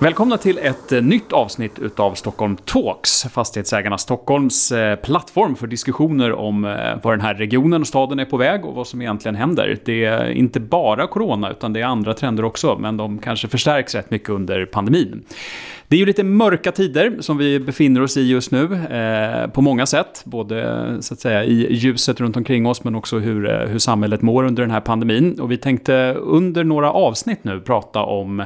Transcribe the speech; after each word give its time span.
Välkomna 0.00 0.38
till 0.38 0.58
ett 0.58 0.92
eh, 0.92 1.02
nytt 1.02 1.32
avsnitt 1.32 1.78
utav 1.78 2.14
Stockholm 2.14 2.56
Talks, 2.56 3.22
Fastighetsägarna 3.22 3.98
Stockholms 3.98 4.72
eh, 4.72 4.96
plattform 4.96 5.56
för 5.56 5.66
diskussioner 5.66 6.32
om 6.32 6.64
eh, 6.64 6.70
var 7.02 7.12
den 7.12 7.20
här 7.20 7.34
regionen 7.34 7.80
och 7.80 7.86
staden 7.86 8.18
är 8.18 8.24
på 8.24 8.36
väg 8.36 8.64
och 8.64 8.74
vad 8.74 8.86
som 8.86 9.02
egentligen 9.02 9.34
händer. 9.34 9.78
Det 9.84 10.04
är 10.04 10.30
inte 10.30 10.60
bara 10.60 11.06
corona 11.06 11.50
utan 11.50 11.72
det 11.72 11.80
är 11.80 11.84
andra 11.84 12.14
trender 12.14 12.44
också, 12.44 12.78
men 12.78 12.96
de 12.96 13.18
kanske 13.18 13.48
förstärks 13.48 13.94
rätt 13.94 14.10
mycket 14.10 14.28
under 14.28 14.66
pandemin. 14.66 15.22
Det 15.88 15.96
är 15.96 16.00
ju 16.00 16.06
lite 16.06 16.24
mörka 16.24 16.72
tider 16.72 17.16
som 17.20 17.38
vi 17.38 17.60
befinner 17.60 18.02
oss 18.02 18.16
i 18.16 18.28
just 18.28 18.50
nu 18.50 18.74
eh, 18.74 19.50
på 19.50 19.62
många 19.62 19.86
sätt. 19.86 20.22
Både 20.24 20.86
så 21.00 21.14
att 21.14 21.20
säga, 21.20 21.44
i 21.44 21.74
ljuset 21.74 22.20
runt 22.20 22.36
omkring 22.36 22.66
oss 22.66 22.84
men 22.84 22.94
också 22.94 23.18
hur, 23.18 23.66
hur 23.66 23.78
samhället 23.78 24.22
mår 24.22 24.44
under 24.44 24.62
den 24.62 24.70
här 24.70 24.80
pandemin. 24.80 25.40
Och 25.40 25.50
vi 25.50 25.56
tänkte 25.56 26.14
under 26.14 26.64
några 26.64 26.92
avsnitt 26.92 27.44
nu 27.44 27.60
prata 27.60 28.02
om 28.02 28.44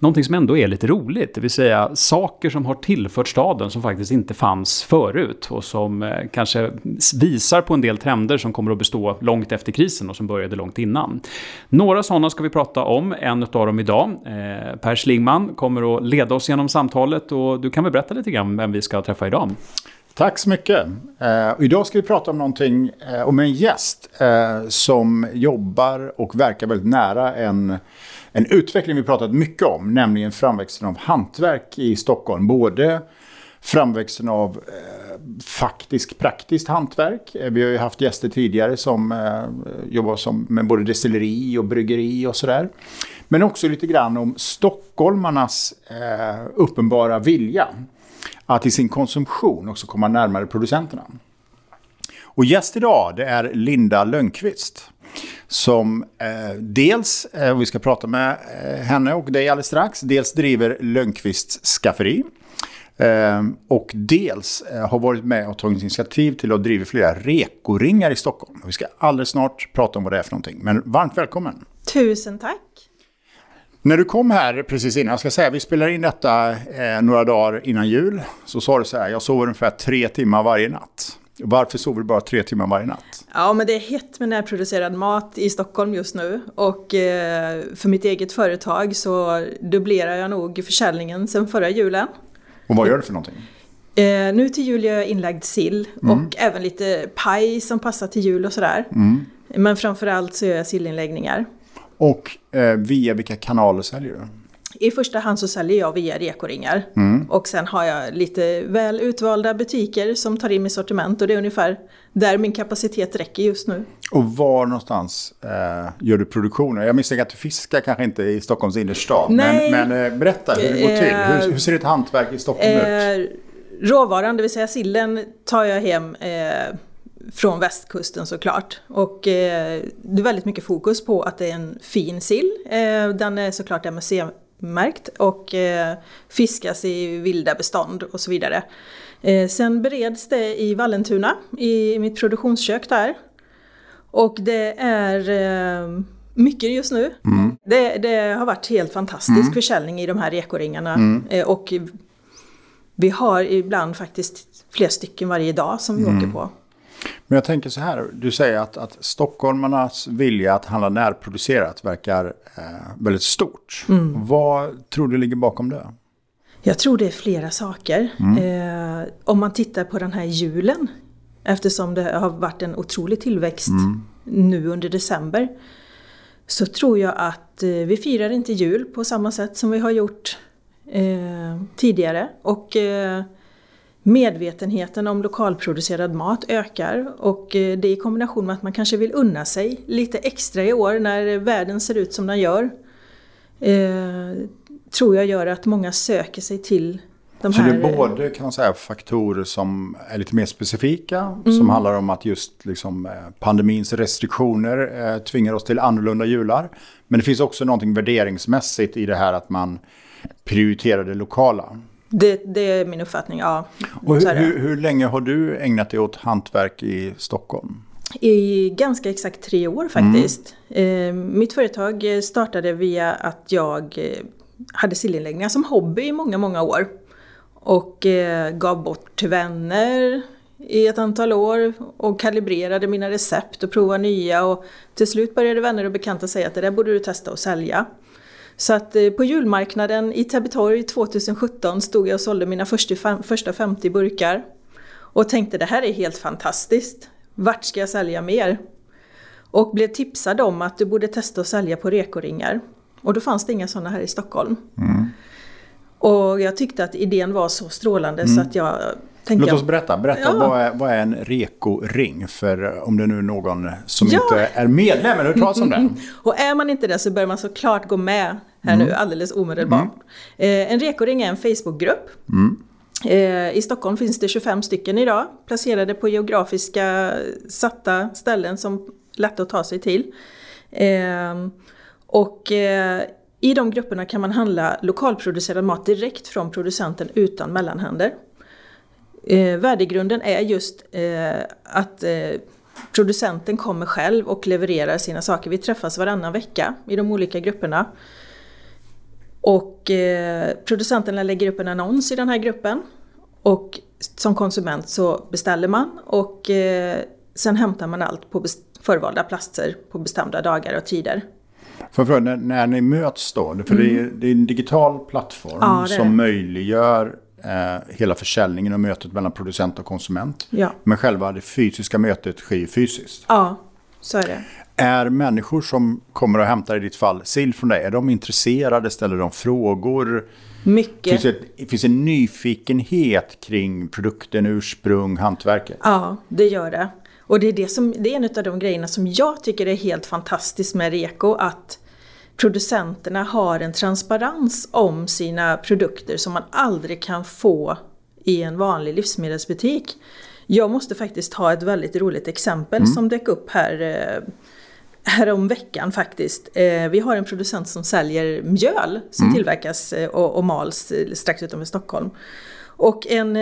någonting 0.00 0.24
som 0.24 0.34
ändå 0.34 0.56
är 0.56 0.68
lite 0.68 0.86
roligt. 0.86 1.34
Det 1.34 1.40
vill 1.40 1.50
säga 1.50 1.90
saker 1.94 2.50
som 2.50 2.66
har 2.66 2.74
tillfört 2.74 3.28
staden 3.28 3.70
som 3.70 3.82
faktiskt 3.82 4.10
inte 4.10 4.34
fanns 4.34 4.82
förut 4.82 5.48
och 5.50 5.64
som 5.64 6.02
eh, 6.02 6.12
kanske 6.32 6.70
visar 7.20 7.60
på 7.60 7.74
en 7.74 7.80
del 7.80 7.98
trender 7.98 8.38
som 8.38 8.52
kommer 8.52 8.72
att 8.72 8.78
bestå 8.78 9.16
långt 9.20 9.52
efter 9.52 9.72
krisen 9.72 10.10
och 10.10 10.16
som 10.16 10.26
började 10.26 10.56
långt 10.56 10.78
innan. 10.78 11.20
Några 11.68 12.02
sådana 12.02 12.30
ska 12.30 12.42
vi 12.42 12.50
prata 12.50 12.84
om, 12.84 13.14
en 13.20 13.42
av 13.42 13.48
dem 13.66 13.80
idag. 13.80 14.10
Eh, 14.10 14.76
per 14.76 14.94
Slingman 14.94 15.54
kommer 15.54 15.96
att 15.96 16.04
leda 16.04 16.34
oss 16.34 16.48
genom 16.48 16.68
samtalet 16.68 17.32
och 17.32 17.60
du 17.60 17.70
kan 17.70 17.84
väl 17.84 17.92
berätta 17.92 18.14
lite 18.14 18.30
grann 18.30 18.56
vem 18.56 18.72
vi 18.72 18.82
ska 18.82 19.02
träffa 19.02 19.26
idag? 19.26 19.50
Tack 20.14 20.38
så 20.38 20.48
mycket. 20.48 20.86
Eh, 21.18 21.52
idag 21.58 21.86
ska 21.86 21.98
vi 21.98 22.06
prata 22.06 22.30
om 22.30 22.38
någonting, 22.38 22.90
eh, 23.12 23.28
om 23.28 23.38
en 23.38 23.52
gäst 23.52 24.10
eh, 24.20 24.68
som 24.68 25.26
jobbar 25.32 26.20
och 26.20 26.40
verkar 26.40 26.66
väldigt 26.66 26.88
nära 26.88 27.34
en 27.34 27.76
en 28.32 28.46
utveckling 28.46 28.96
vi 28.96 29.02
pratat 29.02 29.34
mycket 29.34 29.62
om, 29.62 29.94
nämligen 29.94 30.32
framväxten 30.32 30.88
av 30.88 30.98
hantverk 30.98 31.78
i 31.78 31.96
Stockholm. 31.96 32.46
Både 32.46 33.02
framväxten 33.60 34.28
av 34.28 34.60
eh, 34.66 35.42
faktiskt 35.44 36.18
praktiskt 36.18 36.68
hantverk. 36.68 37.34
Eh, 37.34 37.50
vi 37.50 37.62
har 37.62 37.70
ju 37.70 37.78
haft 37.78 38.00
gäster 38.00 38.28
tidigare 38.28 38.76
som 38.76 39.12
eh, 39.12 39.92
jobbar 39.92 40.16
som, 40.16 40.46
med 40.48 40.66
både 40.66 40.84
destilleri 40.84 41.58
och 41.58 41.64
bryggeri 41.64 42.26
och 42.26 42.36
sådär. 42.36 42.68
Men 43.28 43.42
också 43.42 43.68
lite 43.68 43.86
grann 43.86 44.16
om 44.16 44.34
stockholmarnas 44.36 45.74
eh, 45.88 46.46
uppenbara 46.54 47.18
vilja 47.18 47.68
att 48.46 48.66
i 48.66 48.70
sin 48.70 48.88
konsumtion 48.88 49.68
också 49.68 49.86
komma 49.86 50.08
närmare 50.08 50.46
producenterna. 50.46 51.02
Och 52.24 52.44
gäst 52.44 52.76
idag 52.76 53.16
det 53.16 53.24
är 53.24 53.54
Linda 53.54 54.04
Lönnqvist 54.04 54.90
som 55.48 56.02
eh, 56.02 56.56
dels, 56.58 57.24
eh, 57.24 57.58
vi 57.58 57.66
ska 57.66 57.78
prata 57.78 58.06
med 58.06 58.36
eh, 58.64 58.80
henne 58.80 59.14
och 59.14 59.32
dig 59.32 59.48
alldeles 59.48 59.66
strax, 59.66 60.00
dels 60.00 60.32
driver 60.32 60.76
Lönnqvists 60.80 61.80
skafferi. 61.80 62.24
Eh, 62.96 63.42
och 63.68 63.90
dels 63.94 64.62
eh, 64.62 64.88
har 64.88 64.98
varit 64.98 65.24
med 65.24 65.48
och 65.48 65.58
tagit 65.58 65.80
initiativ 65.80 66.32
till 66.32 66.52
att 66.52 66.62
driva 66.62 66.84
flera 66.84 67.14
rekoringar 67.14 68.10
i 68.10 68.16
Stockholm. 68.16 68.62
Vi 68.66 68.72
ska 68.72 68.86
alldeles 68.98 69.28
snart 69.28 69.68
prata 69.72 69.98
om 69.98 70.04
vad 70.04 70.12
det 70.12 70.18
är 70.18 70.22
för 70.22 70.30
någonting. 70.30 70.58
Men 70.62 70.82
varmt 70.84 71.18
välkommen! 71.18 71.64
Tusen 71.92 72.38
tack! 72.38 72.60
När 73.82 73.96
du 73.96 74.04
kom 74.04 74.30
här 74.30 74.62
precis 74.62 74.96
innan, 74.96 75.10
jag 75.10 75.20
ska 75.20 75.30
säga 75.30 75.50
vi 75.50 75.60
spelar 75.60 75.88
in 75.88 76.00
detta 76.00 76.50
eh, 76.50 77.02
några 77.02 77.24
dagar 77.24 77.60
innan 77.64 77.88
jul. 77.88 78.22
Så 78.44 78.60
sa 78.60 78.78
du 78.78 78.84
så 78.84 78.98
här, 78.98 79.08
jag 79.08 79.22
sover 79.22 79.42
ungefär 79.42 79.70
tre 79.70 80.08
timmar 80.08 80.42
varje 80.42 80.68
natt. 80.68 81.18
Varför 81.44 81.78
sover 81.78 82.00
du 82.00 82.06
bara 82.06 82.20
tre 82.20 82.42
timmar 82.42 82.66
varje 82.66 82.86
natt? 82.86 83.24
Ja, 83.34 83.52
men 83.52 83.66
det 83.66 83.74
är 83.74 83.80
hett 83.80 84.20
med 84.20 84.28
närproducerad 84.28 84.94
mat 84.94 85.32
i 85.38 85.50
Stockholm 85.50 85.94
just 85.94 86.14
nu. 86.14 86.40
Och 86.54 86.94
eh, 86.94 87.62
för 87.74 87.88
mitt 87.88 88.04
eget 88.04 88.32
företag 88.32 88.96
så 88.96 89.46
dubblerar 89.60 90.16
jag 90.16 90.30
nog 90.30 90.64
försäljningen 90.64 91.28
sen 91.28 91.48
förra 91.48 91.70
julen. 91.70 92.08
Och 92.66 92.76
vad 92.76 92.88
gör 92.88 92.96
du 92.96 93.02
för 93.02 93.12
någonting? 93.12 93.34
Eh, 93.94 94.34
nu 94.34 94.48
till 94.48 94.64
jul 94.64 94.84
gör 94.84 94.94
jag 94.94 95.06
inlagd 95.06 95.44
sill 95.44 95.88
mm. 96.02 96.18
och 96.18 96.34
även 96.38 96.62
lite 96.62 97.06
paj 97.14 97.60
som 97.60 97.78
passar 97.78 98.06
till 98.06 98.22
jul 98.22 98.46
och 98.46 98.52
sådär. 98.52 98.84
Mm. 98.92 99.26
Men 99.48 99.76
framförallt 99.76 100.34
så 100.34 100.46
gör 100.46 100.56
jag 100.56 100.66
sillinläggningar. 100.66 101.44
Och 101.96 102.36
eh, 102.56 102.76
via 102.76 103.14
vilka 103.14 103.36
kanaler 103.36 103.82
säljer 103.82 104.12
du? 104.12 104.39
I 104.74 104.90
första 104.90 105.18
hand 105.18 105.38
så 105.38 105.48
säljer 105.48 105.78
jag 105.78 105.92
via 105.92 106.18
rekoringar. 106.18 106.86
Mm. 106.96 107.30
Och 107.30 107.48
sen 107.48 107.66
har 107.66 107.84
jag 107.84 108.14
lite 108.14 108.62
väl 108.62 109.00
utvalda 109.00 109.54
butiker 109.54 110.14
som 110.14 110.36
tar 110.36 110.50
in 110.50 110.62
mitt 110.62 110.72
sortiment. 110.72 111.22
Och 111.22 111.28
det 111.28 111.34
är 111.34 111.38
ungefär 111.38 111.78
där 112.12 112.38
min 112.38 112.52
kapacitet 112.52 113.16
räcker 113.16 113.42
just 113.42 113.68
nu. 113.68 113.84
Och 114.10 114.24
var 114.24 114.66
någonstans 114.66 115.34
eh, 115.42 115.92
gör 116.00 116.18
du 116.18 116.24
produktionen? 116.24 116.86
Jag 116.86 116.96
misstänker 116.96 117.22
att 117.22 117.30
du 117.30 117.36
fiskar 117.36 117.80
kanske 117.80 118.04
inte 118.04 118.22
i 118.22 118.40
Stockholms 118.40 118.76
innerstad. 118.76 119.30
Nej. 119.30 119.70
Men, 119.70 119.88
men 119.88 120.12
eh, 120.12 120.18
berätta 120.18 120.52
hur 120.52 120.62
det 120.62 120.80
går 120.80 120.88
till. 120.88 121.16
Hur, 121.16 121.52
hur, 121.52 121.58
ser 121.58 121.72
ett 121.72 121.84
hantverk 121.84 122.32
i 122.32 122.38
Stockholm 122.38 122.78
eh, 122.78 123.18
ut? 123.18 123.30
Råvaran, 123.82 124.36
det 124.36 124.42
vill 124.42 124.52
säga 124.52 124.68
sillen, 124.68 125.24
tar 125.44 125.64
jag 125.64 125.80
hem 125.80 126.14
eh, 126.14 126.76
från 127.32 127.60
västkusten 127.60 128.26
såklart. 128.26 128.80
Och 128.88 129.28
eh, 129.28 129.82
det 130.02 130.20
är 130.20 130.24
väldigt 130.24 130.44
mycket 130.44 130.64
fokus 130.64 131.04
på 131.04 131.22
att 131.22 131.38
det 131.38 131.50
är 131.50 131.54
en 131.54 131.78
fin 131.82 132.20
sill. 132.20 132.50
Eh, 132.64 133.08
den 133.08 133.38
är 133.38 133.50
såklart 133.50 133.86
MSC 133.86 134.12
märkt 134.62 135.08
och 135.08 135.54
eh, 135.54 135.96
fiskas 136.28 136.84
i 136.84 137.18
vilda 137.18 137.54
bestånd 137.54 138.02
och 138.02 138.20
så 138.20 138.30
vidare. 138.30 138.62
Eh, 139.22 139.48
sen 139.48 139.82
bereds 139.82 140.28
det 140.28 140.62
i 140.62 140.74
Vallentuna, 140.74 141.36
i 141.58 141.98
mitt 141.98 142.20
produktionskök 142.20 142.88
där. 142.88 143.14
Och 144.10 144.36
det 144.40 144.80
är 144.80 145.30
eh, 145.30 146.00
mycket 146.34 146.70
just 146.70 146.92
nu. 146.92 147.14
Mm. 147.24 147.56
Det, 147.64 147.98
det, 147.98 148.34
har 148.34 148.46
varit 148.46 148.66
helt 148.66 148.92
fantastisk 148.92 149.40
mm. 149.40 149.52
försäljning 149.52 150.00
i 150.00 150.06
de 150.06 150.18
här 150.18 150.34
ekoringarna. 150.34 150.94
Mm. 150.94 151.46
Och 151.46 151.72
vi 152.94 153.08
har 153.08 153.42
ibland 153.42 153.96
faktiskt 153.96 154.64
flera 154.70 154.90
stycken 154.90 155.28
varje 155.28 155.52
dag 155.52 155.80
som 155.80 155.96
vi 155.96 156.02
mm. 156.02 156.18
åker 156.18 156.28
på. 156.32 156.50
Men 157.26 157.36
jag 157.36 157.44
tänker 157.44 157.70
så 157.70 157.80
här, 157.80 158.06
du 158.12 158.30
säger 158.30 158.58
att, 158.58 158.76
att 158.76 158.96
stockholmarnas 159.00 160.06
vilja 160.06 160.54
att 160.54 160.64
handla 160.64 160.88
närproducerat 160.88 161.84
verkar 161.84 162.34
eh, 162.56 162.62
väldigt 162.98 163.22
stort. 163.22 163.86
Mm. 163.88 164.26
Vad 164.26 164.90
tror 164.90 165.08
du 165.08 165.16
ligger 165.16 165.36
bakom 165.36 165.70
det? 165.70 165.86
Jag 166.62 166.78
tror 166.78 166.98
det 166.98 167.06
är 167.06 167.10
flera 167.10 167.50
saker. 167.50 168.08
Mm. 168.20 169.00
Eh, 169.00 169.08
om 169.24 169.38
man 169.38 169.52
tittar 169.52 169.84
på 169.84 169.98
den 169.98 170.12
här 170.12 170.24
julen, 170.24 170.86
eftersom 171.44 171.94
det 171.94 172.18
har 172.18 172.30
varit 172.30 172.62
en 172.62 172.76
otrolig 172.76 173.20
tillväxt 173.20 173.68
mm. 173.68 174.02
nu 174.24 174.66
under 174.66 174.88
december, 174.88 175.48
så 176.46 176.66
tror 176.66 176.98
jag 176.98 177.14
att 177.16 177.62
eh, 177.62 177.68
vi 177.68 177.96
firar 177.96 178.30
inte 178.30 178.52
jul 178.52 178.84
på 178.84 179.04
samma 179.04 179.30
sätt 179.30 179.56
som 179.56 179.70
vi 179.70 179.78
har 179.78 179.90
gjort 179.90 180.38
eh, 180.86 181.62
tidigare. 181.76 182.28
Och 182.42 182.76
eh, 182.76 183.22
medvetenheten 184.02 185.06
om 185.06 185.22
lokalproducerad 185.22 186.14
mat 186.14 186.44
ökar 186.48 187.12
och 187.18 187.56
eh, 187.56 187.78
det 187.78 187.88
i 187.88 187.96
kombination 187.96 188.46
med 188.46 188.54
att 188.54 188.62
man 188.62 188.72
kanske 188.72 188.96
vill 188.96 189.10
unna 189.14 189.44
sig 189.44 189.80
lite 189.86 190.18
extra 190.18 190.64
i 190.64 190.72
år 190.72 190.98
när 190.98 191.38
världen 191.38 191.80
ser 191.80 191.94
ut 191.94 192.12
som 192.12 192.26
den 192.26 192.40
gör. 192.40 192.70
Eh, 193.60 194.34
tror 194.90 195.16
jag 195.16 195.26
gör 195.26 195.46
att 195.46 195.66
många 195.66 195.92
söker 195.92 196.42
sig 196.42 196.62
till 196.62 197.00
de 197.40 197.52
Så 197.52 197.62
här... 197.62 197.70
Så 197.70 197.76
det 197.76 197.92
är 197.92 197.96
både 197.96 198.30
kan 198.30 198.42
man 198.42 198.52
säga, 198.52 198.72
faktorer 198.72 199.44
som 199.44 199.96
är 200.08 200.18
lite 200.18 200.34
mer 200.34 200.46
specifika, 200.46 201.20
mm. 201.20 201.58
som 201.58 201.68
handlar 201.68 201.94
om 201.94 202.10
att 202.10 202.24
just 202.24 202.66
liksom, 202.66 203.06
eh, 203.06 203.12
pandemins 203.38 203.92
restriktioner 203.92 205.08
eh, 205.14 205.18
tvingar 205.18 205.52
oss 205.52 205.64
till 205.64 205.78
annorlunda 205.78 206.24
jular. 206.24 206.68
Men 207.08 207.20
det 207.20 207.24
finns 207.24 207.40
också 207.40 207.64
någonting 207.64 207.94
värderingsmässigt 207.94 208.96
i 208.96 209.06
det 209.06 209.16
här 209.16 209.32
att 209.32 209.50
man 209.50 209.78
prioriterar 210.44 211.04
det 211.04 211.14
lokala. 211.14 211.64
Det, 212.12 212.42
det, 212.54 212.60
är 212.60 212.84
min 212.84 213.00
uppfattning, 213.00 213.38
ja. 213.38 213.68
Och 214.06 214.16
hur, 214.16 214.34
hur, 214.34 214.58
hur, 214.58 214.76
länge 214.76 215.06
har 215.06 215.20
du 215.20 215.58
ägnat 215.58 215.90
dig 215.90 216.00
åt 216.00 216.16
hantverk 216.16 216.82
i 216.82 217.14
Stockholm? 217.16 217.82
I 218.20 218.70
ganska 218.70 219.10
exakt 219.10 219.42
tre 219.42 219.68
år 219.68 219.88
faktiskt. 219.88 220.54
Mm. 220.68 221.38
Mitt 221.38 221.52
företag 221.52 222.04
startade 222.22 222.72
via 222.72 223.12
att 223.12 223.44
jag 223.48 223.98
eh, 223.98 224.18
hade 224.72 224.94
sillinläggningar 224.94 225.48
som 225.48 225.64
hobby 225.64 226.02
i 226.02 226.12
många, 226.12 226.38
många 226.38 226.62
år. 226.62 226.88
Och 227.54 228.06
eh, 228.06 228.50
gav 228.50 228.82
bort 228.82 229.16
till 229.16 229.28
vänner 229.28 230.22
i 230.58 230.86
ett 230.86 230.98
antal 230.98 231.32
år 231.32 231.72
och 231.96 232.20
kalibrerade 232.20 232.86
mina 232.86 233.10
recept 233.10 233.62
och 233.62 233.70
provade 233.70 234.02
nya. 234.02 234.44
Och 234.44 234.64
till 234.94 235.06
slut 235.06 235.34
började 235.34 235.60
vänner 235.60 235.84
och 235.84 235.92
bekanta 235.92 236.28
säga 236.28 236.46
att 236.46 236.54
det 236.54 236.60
där 236.60 236.70
borde 236.70 236.92
du 236.92 236.98
testa 236.98 237.30
att 237.30 237.38
sälja. 237.38 237.86
Så 238.60 238.72
att 238.72 238.96
eh, 238.96 239.10
på 239.10 239.24
julmarknaden 239.24 240.12
i 240.12 240.24
Täbytorg 240.24 240.82
2017 240.82 241.80
stod 241.80 242.08
jag 242.08 242.14
och 242.14 242.20
sålde 242.20 242.46
mina 242.46 242.66
första, 242.66 243.22
första 243.22 243.52
50 243.52 243.90
burkar. 243.90 244.44
Och 244.90 245.28
tänkte 245.28 245.58
det 245.58 245.64
här 245.64 245.82
är 245.82 245.92
helt 245.92 246.18
fantastiskt. 246.18 247.10
Vart 247.34 247.64
ska 247.64 247.80
jag 247.80 247.88
sälja 247.88 248.22
mer? 248.22 248.58
Och 249.50 249.74
blev 249.74 249.88
tipsad 249.88 250.40
om 250.40 250.62
att 250.62 250.78
du 250.78 250.84
borde 250.84 251.08
testa 251.08 251.40
att 251.40 251.46
sälja 251.46 251.76
på 251.76 251.90
rekoringar. 251.90 252.60
Och 253.00 253.14
då 253.14 253.20
fanns 253.20 253.46
det 253.46 253.52
inga 253.52 253.68
sådana 253.68 253.90
här 253.90 254.00
i 254.00 254.06
Stockholm. 254.06 254.56
Mm. 254.78 255.06
Och 255.98 256.40
jag 256.40 256.56
tyckte 256.56 256.84
att 256.84 256.94
idén 256.94 257.32
var 257.32 257.48
så 257.48 257.68
strålande 257.68 258.22
mm. 258.22 258.34
så 258.34 258.40
att 258.40 258.54
jag 258.54 258.78
tänkte... 259.30 259.50
Låt 259.50 259.60
oss 259.60 259.66
berätta. 259.66 259.96
Berätta, 259.96 260.20
ja. 260.20 260.48
vad, 260.48 260.60
är, 260.60 260.74
vad 260.74 260.90
är 260.90 260.98
en 260.98 261.14
rekoring? 261.14 262.28
För 262.28 262.88
om 262.88 262.96
det 262.96 263.06
nu 263.06 263.18
är 263.18 263.22
någon 263.22 263.70
som 263.86 264.08
ja. 264.10 264.20
inte 264.22 264.50
är 264.54 264.66
medlem 264.66 265.18
eller 265.18 265.24
hört 265.24 265.38
talas 265.38 265.60
om 265.60 265.70
det. 265.70 265.88
och 266.22 266.40
är 266.40 266.54
man 266.54 266.70
inte 266.70 266.86
det 266.86 266.98
så 266.98 267.10
bör 267.10 267.26
man 267.26 267.38
såklart 267.38 267.88
gå 267.88 267.96
med 267.96 268.36
här 268.62 268.74
mm. 268.74 268.86
nu 268.86 268.92
alldeles 268.92 269.32
omedelbart. 269.32 269.94
Mm. 270.36 270.66
Eh, 270.66 270.72
en 270.72 270.80
rekoring 270.80 271.22
är 271.22 271.28
en 271.28 271.36
Facebookgrupp. 271.36 272.10
Mm. 272.28 272.56
Eh, 273.04 273.56
I 273.56 273.62
Stockholm 273.62 273.96
finns 273.96 274.18
det 274.18 274.28
25 274.28 274.62
stycken 274.62 274.98
idag, 274.98 275.26
placerade 275.46 275.94
på 275.94 276.08
geografiska 276.08 277.12
satta 277.48 278.08
ställen 278.14 278.58
som 278.58 278.74
är 278.74 278.80
lätta 279.20 279.42
att 279.42 279.48
ta 279.48 279.64
sig 279.64 279.78
till. 279.78 280.12
Eh, 280.70 281.46
och 282.06 282.52
eh, 282.52 283.02
i 283.40 283.54
de 283.54 283.70
grupperna 283.70 284.04
kan 284.04 284.20
man 284.20 284.32
handla 284.32 284.76
lokalproducerad 284.82 285.64
mat 285.64 285.86
direkt 285.86 286.28
från 286.28 286.50
producenten 286.50 287.08
utan 287.14 287.52
mellanhänder. 287.52 288.14
Eh, 289.26 289.56
värdegrunden 289.56 290.22
är 290.22 290.40
just 290.40 290.84
eh, 290.92 291.40
att 291.64 292.02
eh, 292.02 292.40
producenten 292.92 293.56
kommer 293.56 293.86
själv 293.86 294.28
och 294.28 294.46
levererar 294.46 294.98
sina 294.98 295.22
saker. 295.22 295.50
Vi 295.50 295.58
träffas 295.58 295.98
varannan 295.98 296.32
vecka 296.32 296.74
i 296.86 296.96
de 296.96 297.12
olika 297.12 297.40
grupperna. 297.40 297.86
Och 299.40 299.90
eh, 299.90 300.56
producenterna 300.64 301.22
lägger 301.22 301.48
upp 301.48 301.60
en 301.60 301.68
annons 301.68 302.12
i 302.12 302.16
den 302.16 302.28
här 302.28 302.38
gruppen. 302.38 302.82
Och 303.42 303.80
som 304.16 304.34
konsument 304.34 304.88
så 304.88 305.26
beställer 305.30 305.68
man 305.68 305.98
och 306.06 306.50
eh, 306.50 306.98
sen 307.34 307.56
hämtar 307.56 307.86
man 307.86 308.02
allt 308.02 308.30
på 308.30 308.44
förvalda 308.80 309.22
platser 309.22 309.76
på 309.90 309.98
bestämda 309.98 310.42
dagar 310.42 310.76
och 310.76 310.84
tider. 310.84 311.22
För, 311.92 312.20
när, 312.20 312.36
när 312.36 312.66
ni 312.66 312.80
möts 312.80 313.32
då, 313.32 313.54
för 313.66 313.74
mm. 313.74 313.76
det, 313.76 314.00
är, 314.00 314.10
det 314.14 314.26
är 314.26 314.32
en 314.32 314.46
digital 314.46 314.98
plattform 314.98 315.58
ja, 315.60 315.86
som 315.86 316.16
möjliggör 316.16 317.16
eh, 317.44 317.94
hela 317.96 318.14
försäljningen 318.14 318.72
och 318.72 318.80
mötet 318.80 319.12
mellan 319.12 319.32
producent 319.32 319.78
och 319.78 319.84
konsument. 319.84 320.46
Ja. 320.50 320.72
Men 320.84 320.98
själva 320.98 321.32
det 321.32 321.40
fysiska 321.40 321.98
mötet 321.98 322.38
sker 322.38 322.66
fysiskt. 322.66 323.24
Ja, 323.28 323.56
så 324.00 324.18
är 324.18 324.22
det. 324.22 324.44
Är 324.76 325.08
människor 325.08 325.60
som 325.62 326.00
kommer 326.12 326.38
och 326.38 326.44
hämtar 326.44 326.76
i 326.76 326.80
ditt 326.80 326.96
fall 326.96 327.20
sill 327.24 327.54
från 327.54 327.68
dig, 327.68 327.84
är 327.84 327.90
de 327.90 328.10
intresserade? 328.10 328.90
Ställer 328.90 329.16
de 329.16 329.30
frågor? 329.30 330.24
Mycket. 330.64 331.22
Finns 331.22 331.36
det 331.56 331.66
finns 331.66 331.84
en 331.84 332.04
nyfikenhet 332.04 333.38
kring 333.40 333.88
produkten, 333.88 334.46
ursprung, 334.46 335.16
hantverket? 335.16 335.78
Ja, 335.82 336.16
det 336.28 336.44
gör 336.44 336.70
det. 336.70 336.88
Och 337.20 337.40
det 337.40 337.48
är, 337.48 337.52
det, 337.52 337.68
som, 337.68 337.94
det 337.98 338.10
är 338.10 338.16
en 338.16 338.24
av 338.24 338.42
de 338.42 338.58
grejerna 338.58 338.88
som 338.88 339.06
jag 339.06 339.44
tycker 339.44 339.66
är 339.66 339.76
helt 339.76 340.06
fantastiskt 340.06 340.74
med 340.74 340.90
Reko, 340.90 341.34
att 341.34 341.78
producenterna 342.40 343.22
har 343.22 343.60
en 343.60 343.72
transparens 343.72 344.68
om 344.70 345.08
sina 345.08 345.56
produkter 345.56 346.16
som 346.16 346.32
man 346.32 346.42
aldrig 346.50 347.02
kan 347.02 347.24
få 347.24 347.78
i 348.24 348.42
en 348.42 348.58
vanlig 348.58 348.94
livsmedelsbutik. 348.94 349.96
Jag 350.46 350.70
måste 350.70 350.94
faktiskt 350.94 351.34
ha 351.34 351.52
ett 351.52 351.62
väldigt 351.62 351.96
roligt 351.96 352.28
exempel 352.28 352.76
mm. 352.76 352.86
som 352.86 353.08
dök 353.08 353.28
upp 353.28 353.50
här 353.50 353.80
eh, 353.80 354.32
härom 355.12 355.48
veckan 355.48 355.92
faktiskt. 355.92 356.48
Eh, 356.54 356.88
vi 356.88 357.00
har 357.00 357.16
en 357.16 357.24
producent 357.24 357.68
som 357.68 357.84
säljer 357.84 358.42
mjöl 358.42 359.00
som 359.10 359.24
mm. 359.24 359.34
tillverkas 359.34 359.92
eh, 359.92 360.08
och, 360.08 360.36
och 360.36 360.44
mals 360.44 360.92
strax 361.12 361.42
utanför 361.42 361.64
Stockholm. 361.64 362.10
Och 362.76 363.06
en 363.06 363.36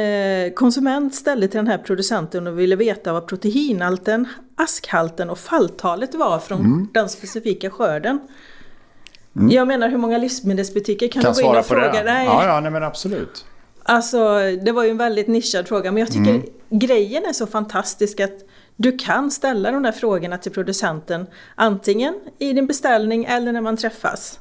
konsument 0.53 1.15
ställde 1.15 1.49
till 1.49 1.59
den 1.59 1.67
här 1.67 1.79
producenten 1.79 2.47
och 2.47 2.59
ville 2.59 2.77
veta 2.77 3.13
vad 3.13 3.27
proteinhalten, 3.27 4.29
askhalten 4.57 5.31
och 5.31 5.39
falltalet 5.39 6.15
var 6.15 6.39
från 6.39 6.61
mm. 6.61 6.89
den 6.95 7.09
specifika 7.09 7.71
skörden. 7.71 8.21
Mm. 9.39 9.51
Jag 9.51 9.69
menar 9.69 9.89
hur 9.89 9.99
många 9.99 10.19
livsmedelsbutiker 10.19 11.09
kan, 11.09 11.23
kan 11.23 11.35
du 11.35 11.43
gå 11.43 11.53
in 11.53 11.59
och 11.59 11.67
fråga? 11.67 11.93
Det. 11.93 12.05
Nej. 12.05 12.27
Ja, 12.27 12.47
ja, 12.47 12.61
nej, 12.61 12.71
men 12.71 12.83
absolut. 12.83 13.45
Alltså, 13.83 14.39
det 14.65 14.73
var 14.73 14.85
ju 14.85 14.91
en 14.91 14.97
väldigt 14.97 15.29
nischad 15.29 15.69
fråga, 15.69 15.93
men 15.93 16.01
jag 16.01 16.09
tycker 16.09 16.31
mm. 16.31 16.43
grejen 16.71 17.25
är 17.25 17.33
så 17.33 17.47
fantastisk 17.47 18.21
att 18.21 18.45
du 18.77 18.99
kan 18.99 19.31
ställa 19.31 19.73
de 19.73 19.83
där 19.83 19.93
frågorna 19.93 20.39
till 20.39 20.53
producenten 20.53 21.27
antingen 21.55 22.15
i 22.39 22.53
din 22.53 22.67
beställning 22.67 23.25
eller 23.25 23.53
när 23.53 23.61
man 23.61 23.77
träffas. 23.77 24.41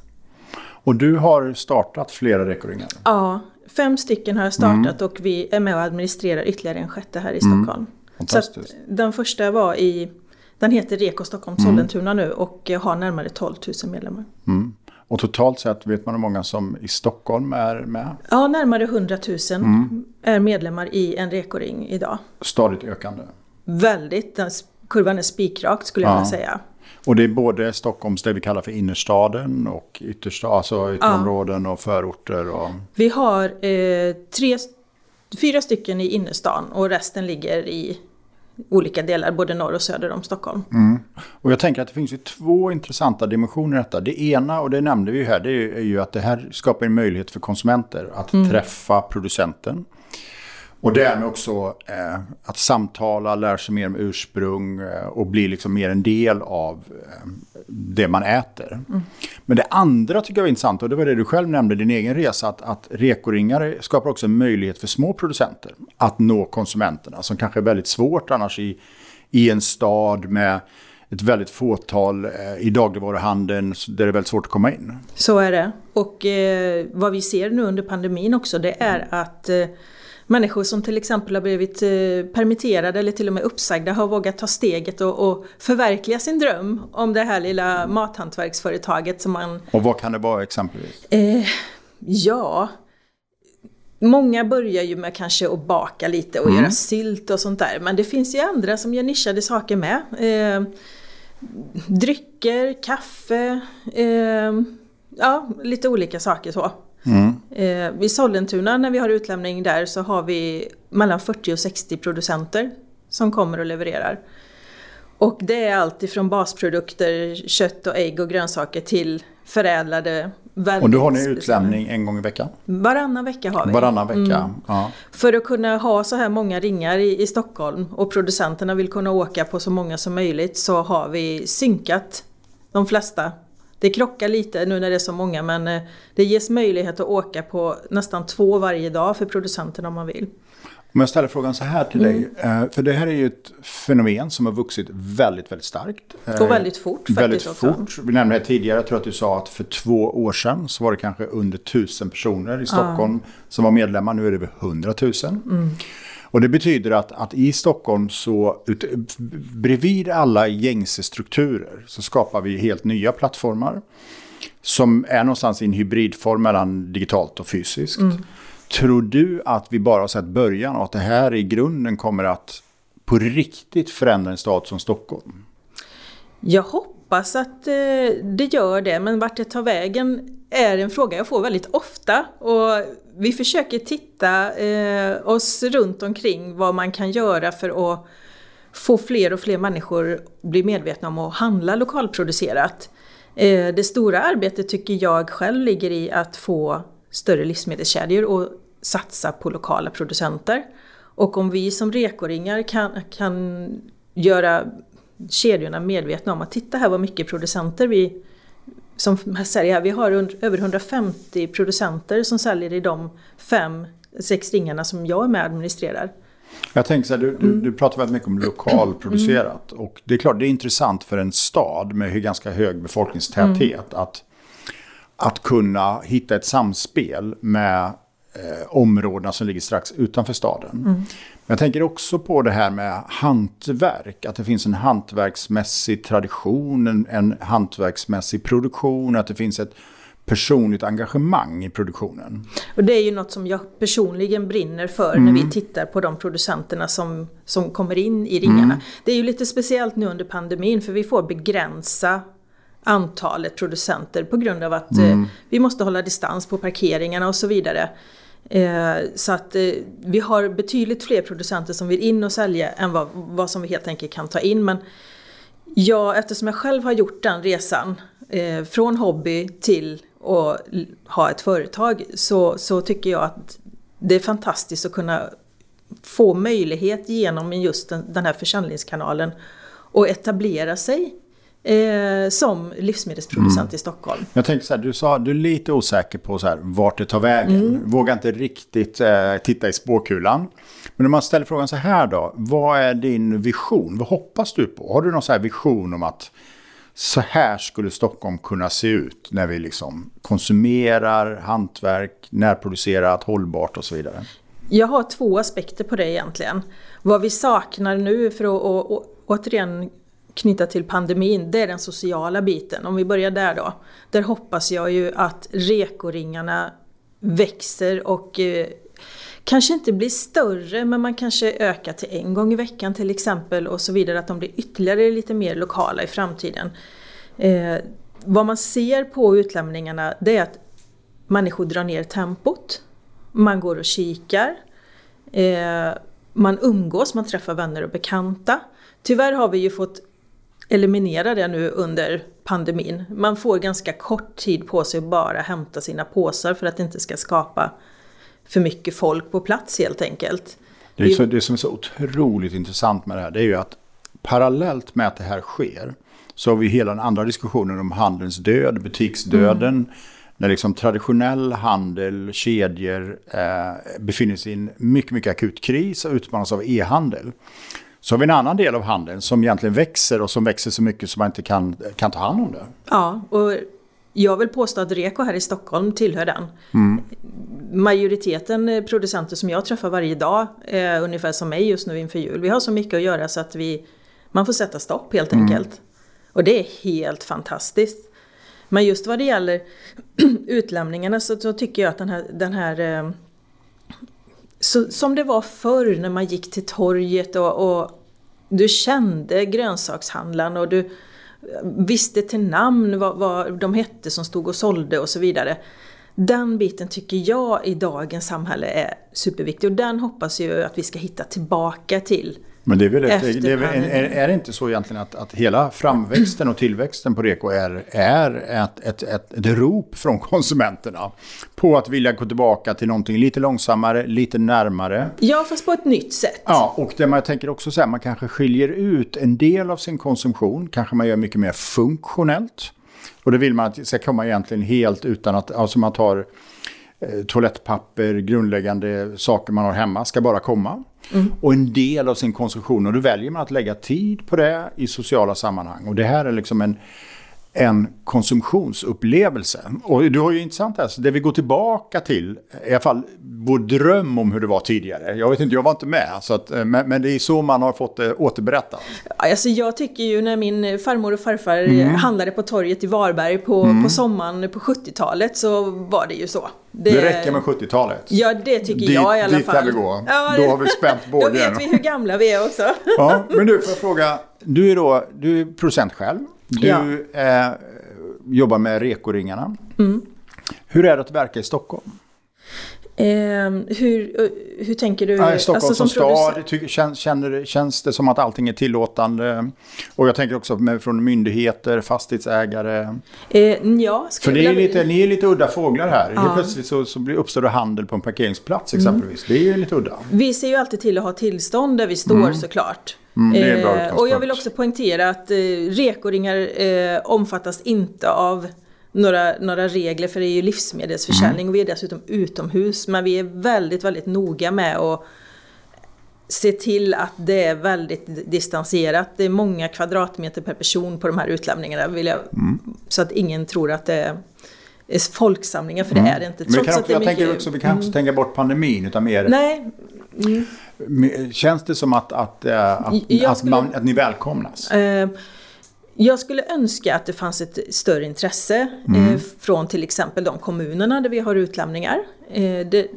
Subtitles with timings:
[0.84, 2.88] Och du har startat flera rekoringar?
[3.04, 3.40] Ja,
[3.76, 5.10] fem stycken har jag startat mm.
[5.10, 7.64] och vi är med och administrerar ytterligare en sjätte här i mm.
[7.64, 7.86] Stockholm.
[8.18, 8.68] Fantastiskt.
[8.68, 10.10] Så den första var i,
[10.58, 11.70] den heter Reko Stockholm mm.
[11.70, 13.54] Sollentuna nu och har närmare 12
[13.84, 14.24] 000 medlemmar.
[14.46, 14.74] Mm.
[15.08, 18.16] Och totalt sett vet man hur många som i Stockholm är med?
[18.30, 20.04] Ja, närmare 100 000 mm.
[20.22, 22.18] är medlemmar i en rekoring idag.
[22.40, 23.22] Stadigt ökande?
[23.64, 24.36] Väldigt.
[24.36, 24.50] Den,
[24.88, 26.16] kurvan är spikrakt skulle jag ja.
[26.16, 26.60] vilja säga.
[27.06, 31.70] Och det är både Stockholms, det vi kallar för innerstaden och yttersta, alltså ytterområden ja.
[31.70, 32.50] och förorter?
[32.50, 32.70] Och...
[32.94, 34.58] Vi har eh, tre,
[35.40, 37.98] fyra stycken i innerstan och resten ligger i
[38.68, 40.64] olika delar, både norr och söder om Stockholm.
[40.72, 40.98] Mm.
[41.40, 44.00] Och jag tänker att det finns ju två intressanta dimensioner i detta.
[44.00, 46.86] Det ena, och det nämnde vi ju här, det är ju att det här skapar
[46.86, 48.50] en möjlighet för konsumenter att mm.
[48.50, 49.84] träffa producenten.
[50.80, 55.74] Och därmed också eh, att samtala, lära sig mer om ursprung eh, och bli liksom
[55.74, 57.28] mer en del av eh,
[57.66, 58.80] det man äter.
[58.88, 59.00] Mm.
[59.46, 61.90] Men det andra tycker jag var intressant och det var det du själv nämnde din
[61.90, 62.48] egen resa.
[62.48, 67.22] Att, att rekoringar skapar också en möjlighet för små producenter att nå konsumenterna.
[67.22, 68.78] Som kanske är väldigt svårt annars i,
[69.30, 70.60] i en stad med
[71.10, 74.98] ett väldigt fåtal eh, i dagligvaruhandeln där det är väldigt svårt att komma in.
[75.14, 75.72] Så är det.
[75.92, 79.66] Och eh, vad vi ser nu under pandemin också det är att eh,
[80.28, 81.88] människor som till exempel har blivit eh,
[82.34, 86.82] permitterade eller till och med uppsagda har vågat ta steget och, och förverkliga sin dröm
[86.92, 89.62] om det här lilla mathantverksföretaget som man...
[89.70, 91.04] Och vad kan det vara exempelvis?
[91.10, 91.46] Eh,
[91.98, 92.68] ja,
[94.00, 96.58] Många börjar ju med kanske att baka lite och mm.
[96.58, 97.80] göra sylt och sånt där.
[97.80, 100.02] Men det finns ju andra som gör nischade saker med.
[100.18, 100.62] Eh,
[101.86, 103.60] drycker, kaffe,
[103.94, 104.52] eh,
[105.10, 106.72] ja lite olika saker så.
[107.06, 107.36] Mm.
[107.50, 111.96] Eh, vid Sollentuna när vi har utlämning där så har vi mellan 40 och 60
[111.96, 112.70] producenter
[113.08, 114.20] som kommer och levererar.
[115.18, 120.30] Och det är allt ifrån basprodukter, kött och ägg och grönsaker till förädlade
[120.82, 122.48] och då har ni utlämning en gång i veckan?
[122.64, 123.72] Varannan vecka har vi.
[123.72, 124.54] Varannan vecka, mm.
[124.66, 124.90] ja.
[125.12, 129.10] För att kunna ha så här många ringar i, i Stockholm och producenterna vill kunna
[129.10, 132.24] åka på så många som möjligt så har vi synkat
[132.72, 133.32] de flesta
[133.78, 135.82] det krockar lite nu när det är så många men eh,
[136.14, 140.26] det ges möjlighet att åka på nästan två varje dag för producenten om man vill.
[140.92, 142.70] Om jag ställer frågan så här till dig, mm.
[142.70, 146.14] för det här är ju ett fenomen som har vuxit väldigt, väldigt starkt.
[146.40, 147.74] Och väldigt fort Väldigt också.
[147.74, 147.98] fort.
[148.04, 150.84] Vi nämnde det tidigare, jag tror att du sa att för två år sedan så
[150.84, 153.30] var det kanske under tusen personer i Stockholm ja.
[153.48, 154.14] som var medlemmar.
[154.14, 155.42] Nu är det över hundratusen.
[155.46, 155.70] Mm.
[156.30, 159.18] Och det betyder att, att i Stockholm så, ut,
[159.52, 163.82] bredvid alla gängse strukturer, så skapar vi helt nya plattformar.
[164.62, 167.98] Som är någonstans i en hybridform mellan digitalt och fysiskt.
[167.98, 168.16] Mm.
[168.68, 172.24] Tror du att vi bara har sett början och att det här i grunden kommer
[172.24, 172.62] att
[173.04, 175.44] på riktigt förändra en stad som Stockholm?
[176.40, 180.90] Jag hoppas hoppas att eh, det gör det, men vart det tar vägen är en
[180.90, 182.26] fråga jag får väldigt ofta.
[182.38, 182.84] Och
[183.18, 188.06] vi försöker titta eh, oss runt omkring vad man kan göra för att
[188.72, 192.90] få fler och fler människor bli medvetna om att handla lokalproducerat.
[193.36, 198.48] Eh, det stora arbetet tycker jag själv ligger i att få större livsmedelskedjor och
[198.82, 200.64] satsa på lokala producenter.
[201.16, 203.68] Och om vi som rekoringar kan, kan
[204.14, 204.64] göra
[205.30, 208.22] kedjorna medvetna om att titta här vad mycket producenter vi
[208.96, 209.80] som säljer här.
[209.80, 210.10] Vi har
[210.40, 213.86] över 150 producenter som säljer i de fem,
[214.20, 216.12] sex ringarna som jag är med och administrerar.
[216.72, 217.62] Jag tänker så här, du, mm.
[217.62, 219.72] du, pratar väldigt mycket om lokalproducerat.
[219.72, 219.84] Mm.
[219.84, 224.02] Och det är klart, det är intressant för en stad med ganska hög befolkningstäthet mm.
[224.02, 224.24] att,
[225.16, 230.70] att kunna hitta ett samspel med eh, områdena som ligger strax utanför staden.
[230.70, 231.02] Mm.
[231.50, 234.24] Jag tänker också på det här med hantverk.
[234.24, 239.74] Att det finns en hantverksmässig tradition, en, en hantverksmässig produktion, att det finns ett
[240.24, 242.46] personligt engagemang i produktionen.
[242.76, 245.24] Och det är ju något som jag personligen brinner för mm.
[245.24, 248.62] när vi tittar på de producenterna som, som kommer in i ringarna.
[248.62, 248.80] Mm.
[249.04, 252.20] Det är ju lite speciellt nu under pandemin för vi får begränsa
[252.84, 255.22] antalet producenter på grund av att mm.
[255.22, 257.90] eh, vi måste hålla distans på parkeringarna och så vidare.
[258.50, 262.92] Eh, så att eh, vi har betydligt fler producenter som vill in och sälja än
[262.92, 264.64] vad, vad som vi helt enkelt kan ta in.
[264.64, 264.76] Men
[265.74, 270.60] ja, eftersom jag själv har gjort den resan eh, från hobby till att
[271.06, 273.58] ha ett företag så, så tycker jag att
[273.98, 275.30] det är fantastiskt att kunna
[276.02, 279.30] få möjlighet genom just den, den här försäljningskanalen
[279.70, 281.14] och etablera sig
[281.62, 283.74] eh, som livsmedelsproducent mm.
[283.74, 284.24] i Stockholm.
[284.32, 287.06] Jag tänkte så här, du sa du är lite osäker på så här, vart det
[287.06, 287.60] tar vägen.
[287.60, 287.90] Mm.
[287.90, 290.48] Vågar inte riktigt eh, titta i spåkulan.
[290.96, 293.98] Men om man ställer frågan så här då, vad är din vision?
[293.98, 294.92] Vad hoppas du på?
[294.92, 296.30] Har du någon så här vision om att
[296.94, 303.84] så här skulle Stockholm kunna se ut när vi liksom konsumerar hantverk, närproducerat, hållbart och
[303.84, 304.24] så vidare?
[304.68, 306.62] Jag har två aspekter på det egentligen.
[307.02, 309.90] Vad vi saknar nu för att och, återigen
[310.38, 312.86] knyta till pandemin, det är den sociala biten.
[312.86, 313.72] Om vi börjar där då.
[314.10, 316.72] Där hoppas jag ju att rekoringarna
[317.20, 318.66] växer och eh,
[319.44, 323.66] kanske inte blir större men man kanske ökar till en gång i veckan till exempel
[323.66, 324.18] och så vidare.
[324.18, 326.70] Att de blir ytterligare lite mer lokala i framtiden.
[327.36, 327.76] Eh,
[328.24, 330.58] vad man ser på utlämningarna det är att
[331.26, 332.82] människor drar ner tempot.
[333.32, 334.56] Man går och kikar.
[335.32, 335.92] Eh,
[336.32, 338.60] man umgås, man träffar vänner och bekanta.
[339.02, 340.00] Tyvärr har vi ju fått
[340.68, 343.04] eliminera det nu under pandemin.
[343.10, 346.82] Man får ganska kort tid på sig att bara hämta sina påsar för att det
[346.82, 347.70] inte ska skapa
[348.48, 350.58] för mycket folk på plats helt enkelt.
[350.96, 353.76] Det, så, det som är så otroligt intressant med det här det är ju att
[354.22, 355.94] parallellt med att det här sker
[356.34, 359.68] så har vi hela den andra diskussionen om handelns död, butiksdöden.
[359.68, 359.86] Mm.
[360.36, 366.12] När liksom traditionell handel, kedjor eh, befinner sig i en mycket, mycket akut kris och
[366.12, 367.32] utmanas av e-handel.
[368.00, 370.82] Så har vi en annan del av handeln som egentligen växer och som växer så
[370.82, 372.66] mycket som man inte kan, kan ta hand om det.
[372.90, 373.52] Ja, och
[374.12, 376.46] jag vill påstå att Reko här i Stockholm tillhör den.
[376.74, 377.02] Mm.
[377.72, 382.40] Majoriteten producenter som jag träffar varje dag är ungefär som mig just nu inför jul.
[382.40, 383.86] Vi har så mycket att göra så att vi,
[384.30, 385.44] man får sätta stopp helt mm.
[385.44, 385.80] enkelt.
[386.32, 388.10] Och det är helt fantastiskt.
[388.68, 389.60] Men just vad det gäller
[390.46, 393.10] utlämningarna så, så, tycker jag att den här, den här eh,
[394.60, 397.90] så, som det var förr när man gick till torget och, och
[398.48, 400.90] du kände grönsakshandlaren och du
[401.62, 405.56] visste till namn vad, vad de hette som stod och sålde och så vidare.
[406.14, 410.82] Den biten tycker jag i dagens samhälle är superviktig och den hoppas jag att vi
[410.82, 412.38] ska hitta tillbaka till.
[412.68, 415.34] Men det är väl ett, det är, är, är, det inte så egentligen att, att
[415.34, 418.34] hela framväxten och tillväxten på Reko är, är
[418.64, 421.10] ett, ett, ett, ett rop från konsumenterna
[421.54, 425.10] på att vilja gå tillbaka till någonting lite långsammare, lite närmare.
[425.18, 426.42] Ja, fast på ett nytt sätt.
[426.44, 429.76] Ja, och det man tänker också så här, man kanske skiljer ut en del av
[429.76, 432.72] sin konsumtion, kanske man gör mycket mer funktionellt.
[433.24, 436.26] Och det vill man att det ska komma egentligen helt utan att, alltså man tar
[437.00, 440.84] Eh, toalettpapper, grundläggande saker man har hemma ska bara komma.
[441.12, 441.32] Mm.
[441.40, 444.70] Och en del av sin konsumtion, och då väljer man att lägga tid på det
[444.76, 445.86] i sociala sammanhang.
[445.86, 446.76] Och det här är liksom en
[447.58, 449.60] en konsumtionsupplevelse.
[449.84, 453.02] Och du har ju intressant här, så det vi går tillbaka till, i alla fall
[453.20, 455.14] vår dröm om hur det var tidigare.
[455.14, 457.42] Jag vet inte, jag var inte med, så att, eh, men, men det är så
[457.42, 458.80] man har fått det återberättat.
[459.16, 461.94] Alltså jag tycker ju när min farmor och farfar mm.
[461.94, 463.82] handlade på torget i Varberg på, mm.
[463.82, 466.48] på sommaren på 70-talet så var det ju så.
[466.70, 468.04] Det, det räcker med 70-talet.
[468.08, 469.64] Ja, det tycker dit, jag i alla dit fall.
[469.64, 470.04] Dit kan vi gå.
[470.06, 471.28] Ja, då har vi spänt bågen.
[471.32, 472.62] Då vet vi hur gamla vi är också.
[472.98, 474.18] ja, men du, får jag fråga.
[474.40, 476.18] Du är då du är producent själv.
[476.48, 476.82] Du ja.
[477.12, 477.52] eh,
[478.26, 479.56] jobbar med Rekoringarna.
[479.78, 480.02] Mm.
[480.66, 481.90] Hur är det att verka i Stockholm?
[482.96, 483.06] Eh,
[483.78, 484.12] hur,
[484.64, 485.12] hur tänker du?
[485.12, 488.52] Ja, Stockholm alltså, som, som stad, tycker, känns, känner, känns det som att allting är
[488.52, 489.50] tillåtande?
[489.94, 492.94] Och jag tänker också med, från myndigheter, fastighetsägare.
[493.30, 493.42] Eh,
[493.78, 496.12] ja, För det är lite, ni är lite udda fåglar här.
[496.14, 496.20] Ja.
[496.20, 498.80] Helt plötsligt så, så uppstår det handel på en parkeringsplats mm.
[498.80, 499.28] exempelvis.
[499.28, 499.42] Mm.
[499.42, 499.98] Det är ju lite udda.
[500.10, 502.34] Vi ser ju alltid till att ha tillstånd där vi står mm.
[502.34, 502.96] såklart.
[503.18, 505.36] Mm, eh, och jag vill också poängtera att eh,
[505.70, 508.46] rekoringar eh, omfattas inte av
[508.92, 511.48] några, några regler för det är ju livsmedelsförsäljning mm.
[511.48, 512.88] och vi är dessutom utomhus.
[512.88, 515.04] Men vi är väldigt, väldigt noga med att
[516.28, 519.08] se till att det är väldigt distanserat.
[519.16, 521.88] Det är många kvadratmeter per person på de här utlämningarna.
[521.88, 522.58] Vill jag, mm.
[522.88, 524.16] Så att ingen tror att det
[524.88, 526.12] är folksamlingar, för det mm.
[526.12, 526.44] är det inte.
[526.44, 527.18] Trots kan också, att det är jag mycket...
[527.18, 527.92] tänker också, vi kan inte mm.
[527.92, 529.28] tänka bort pandemin, utan mer...
[529.28, 529.70] Nej.
[530.80, 531.32] Mm.
[531.32, 534.70] Känns det som att, att, eh, att, skulle, att, man, att ni välkomnas?
[534.70, 535.08] Eh,
[536.00, 538.56] jag skulle önska att det fanns ett större intresse
[538.88, 539.14] eh, mm.
[539.14, 541.98] eh, från till exempel de kommunerna där vi har utlämningar.
[542.30, 542.90] Eh, det,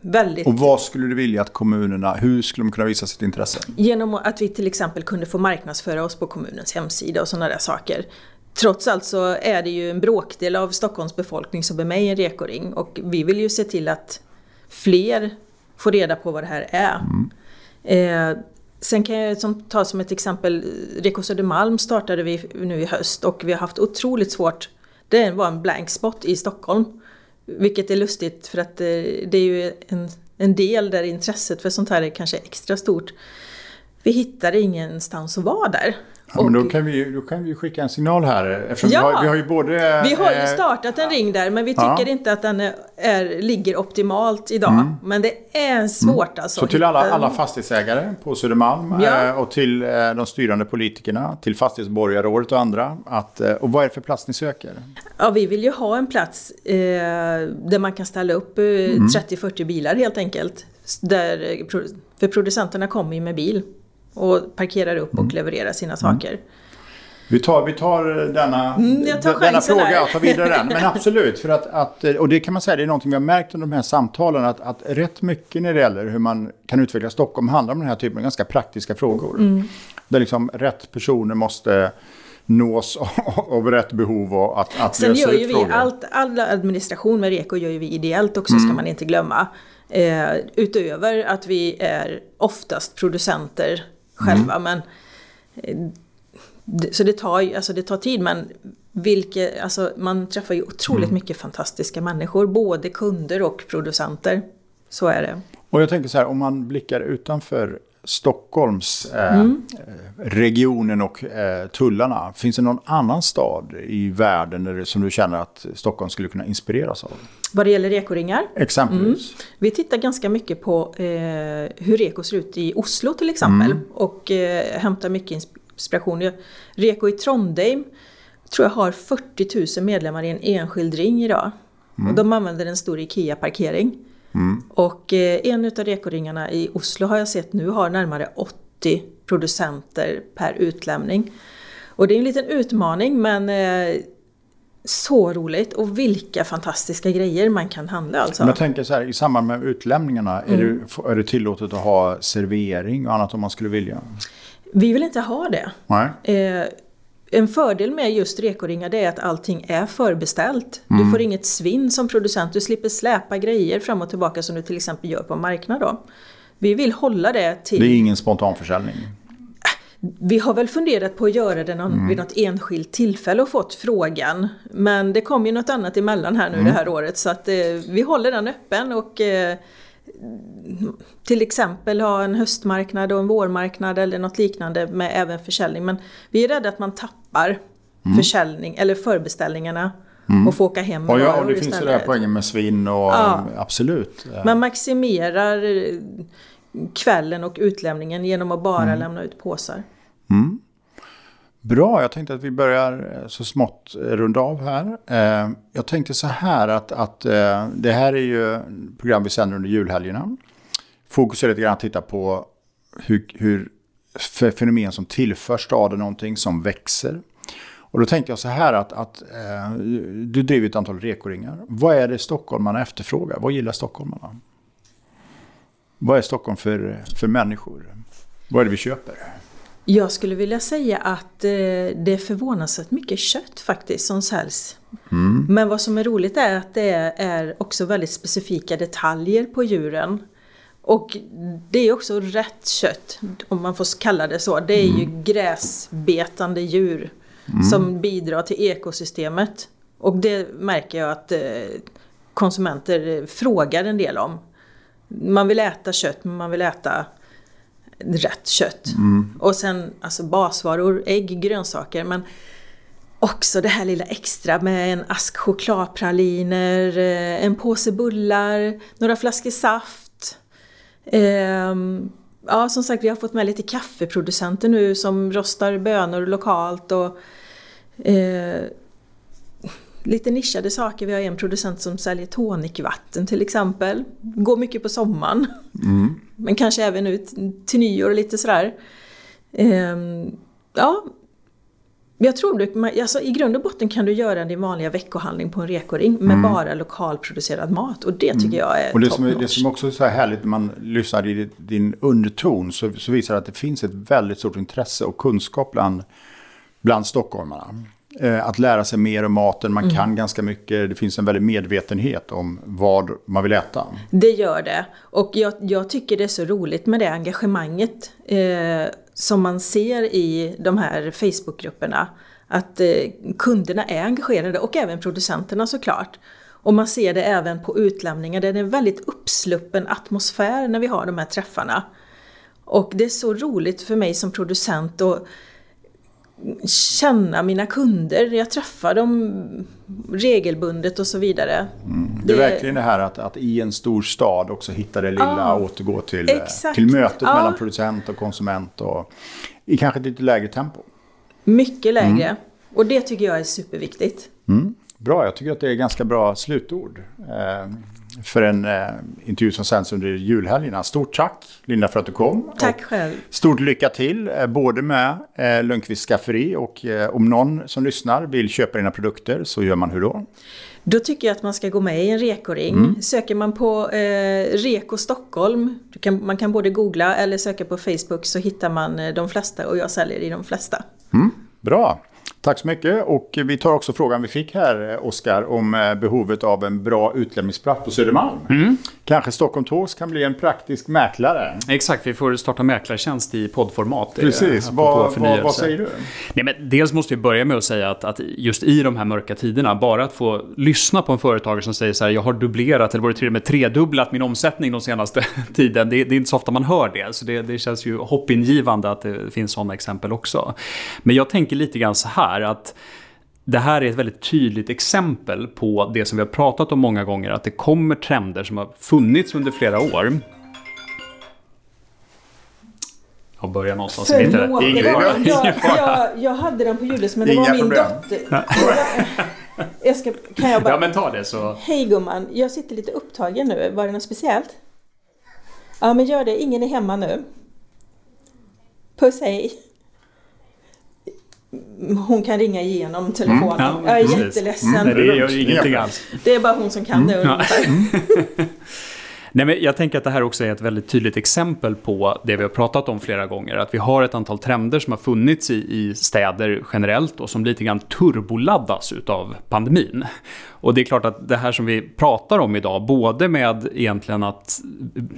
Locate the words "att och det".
71.66-72.40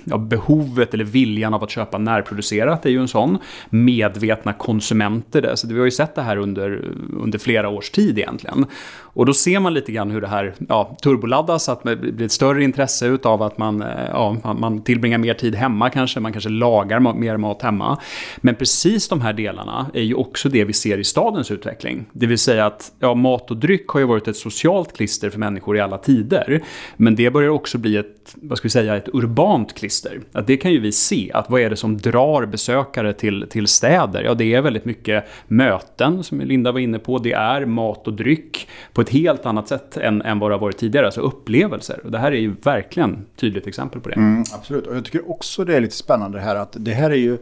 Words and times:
ja, 0.04 0.18
behovet 0.18 0.94
eller 0.94 1.04
viljan 1.04 1.54
av 1.54 1.64
att 1.64 1.70
köpa 1.70 1.98
närproducerat 1.98 2.86
är 2.86 2.90
ju 2.90 3.00
en 3.00 3.08
sån. 3.08 3.38
Medvetna 3.70 4.52
konsumenter, 4.52 5.52
så 5.54 5.68
vi 5.68 5.78
har 5.78 5.84
ju 5.84 5.90
sett 5.90 6.14
det 6.14 6.22
här 6.22 6.36
under, 6.36 6.84
under 7.20 7.38
flera 7.38 7.68
års 7.68 7.90
tid 7.90 8.18
egentligen. 8.18 8.66
Och 9.18 9.26
då 9.26 9.34
ser 9.34 9.60
man 9.60 9.74
lite 9.74 9.92
grann 9.92 10.10
hur 10.10 10.20
det 10.20 10.28
här 10.28 10.54
ja, 10.68 10.96
turboladdas, 11.02 11.68
att 11.68 11.82
det 11.82 11.96
blir 11.96 12.26
ett 12.26 12.32
större 12.32 12.64
intresse 12.64 13.06
utav 13.06 13.42
att 13.42 13.58
man, 13.58 13.82
eh, 13.82 13.88
ja, 14.08 14.54
man 14.58 14.82
tillbringar 14.82 15.18
mer 15.18 15.34
tid 15.34 15.54
hemma 15.54 15.90
kanske, 15.90 16.20
man 16.20 16.32
kanske 16.32 16.50
lagar 16.50 17.00
mer 17.14 17.36
mat 17.36 17.62
hemma. 17.62 18.00
Men 18.36 18.54
precis 18.54 19.08
de 19.08 19.20
här 19.20 19.32
delarna 19.32 19.90
är 19.94 20.02
ju 20.02 20.14
också 20.14 20.48
det 20.48 20.64
vi 20.64 20.72
ser 20.72 20.98
i 20.98 21.04
stadens 21.04 21.50
utveckling. 21.50 22.06
Det 22.12 22.26
vill 22.26 22.38
säga 22.38 22.66
att 22.66 22.92
ja, 22.98 23.14
mat 23.14 23.50
och 23.50 23.56
dryck 23.56 23.88
har 23.88 24.00
ju 24.00 24.06
varit 24.06 24.28
ett 24.28 24.36
socialt 24.36 24.96
klister 24.96 25.30
för 25.30 25.38
människor 25.38 25.76
i 25.76 25.80
alla 25.80 25.98
tider. 25.98 26.62
Men 26.96 27.14
det 27.14 27.30
börjar 27.30 27.50
också 27.50 27.78
bli 27.78 27.96
ett, 27.96 28.34
vad 28.34 28.58
ska 28.58 28.66
vi 28.66 28.70
säga, 28.70 28.96
ett 28.96 29.08
urbant 29.12 29.74
klister. 29.74 30.20
Att 30.32 30.46
det 30.46 30.56
kan 30.56 30.72
ju 30.72 30.80
vi 30.80 30.92
se, 30.92 31.30
att 31.34 31.50
vad 31.50 31.60
är 31.60 31.70
det 31.70 31.76
som 31.76 31.96
drar 31.96 32.46
besökare 32.46 33.12
till, 33.12 33.46
till 33.50 33.66
städer? 33.66 34.22
Ja, 34.22 34.34
det 34.34 34.54
är 34.54 34.62
väldigt 34.62 34.84
mycket 34.84 35.24
möten, 35.48 36.24
som 36.24 36.40
Linda 36.40 36.72
var 36.72 36.80
inne 36.80 36.98
på. 36.98 37.18
Det 37.18 37.32
är 37.32 37.64
mat 37.64 38.06
och 38.06 38.14
dryck 38.14 38.68
på 38.92 39.07
ett 39.08 39.14
helt 39.14 39.46
annat 39.46 39.68
sätt 39.68 39.96
än, 39.96 40.22
än 40.22 40.38
vad 40.38 40.50
det 40.50 40.54
har 40.54 40.60
varit 40.60 40.78
tidigare. 40.78 41.06
Alltså 41.06 41.20
upplevelser. 41.20 42.00
Och 42.04 42.10
det 42.10 42.18
här 42.18 42.32
är 42.32 42.36
ju 42.36 42.54
verkligen 42.62 43.12
ett 43.12 43.40
tydligt 43.40 43.66
exempel 43.66 44.00
på 44.00 44.08
det. 44.08 44.14
Mm, 44.14 44.44
absolut, 44.54 44.86
och 44.86 44.96
jag 44.96 45.04
tycker 45.04 45.30
också 45.30 45.64
det 45.64 45.76
är 45.76 45.80
lite 45.80 45.96
spännande 45.96 46.40
här 46.40 46.56
att 46.56 46.76
det 46.78 46.92
här 46.92 47.10
är 47.10 47.14
ju 47.14 47.38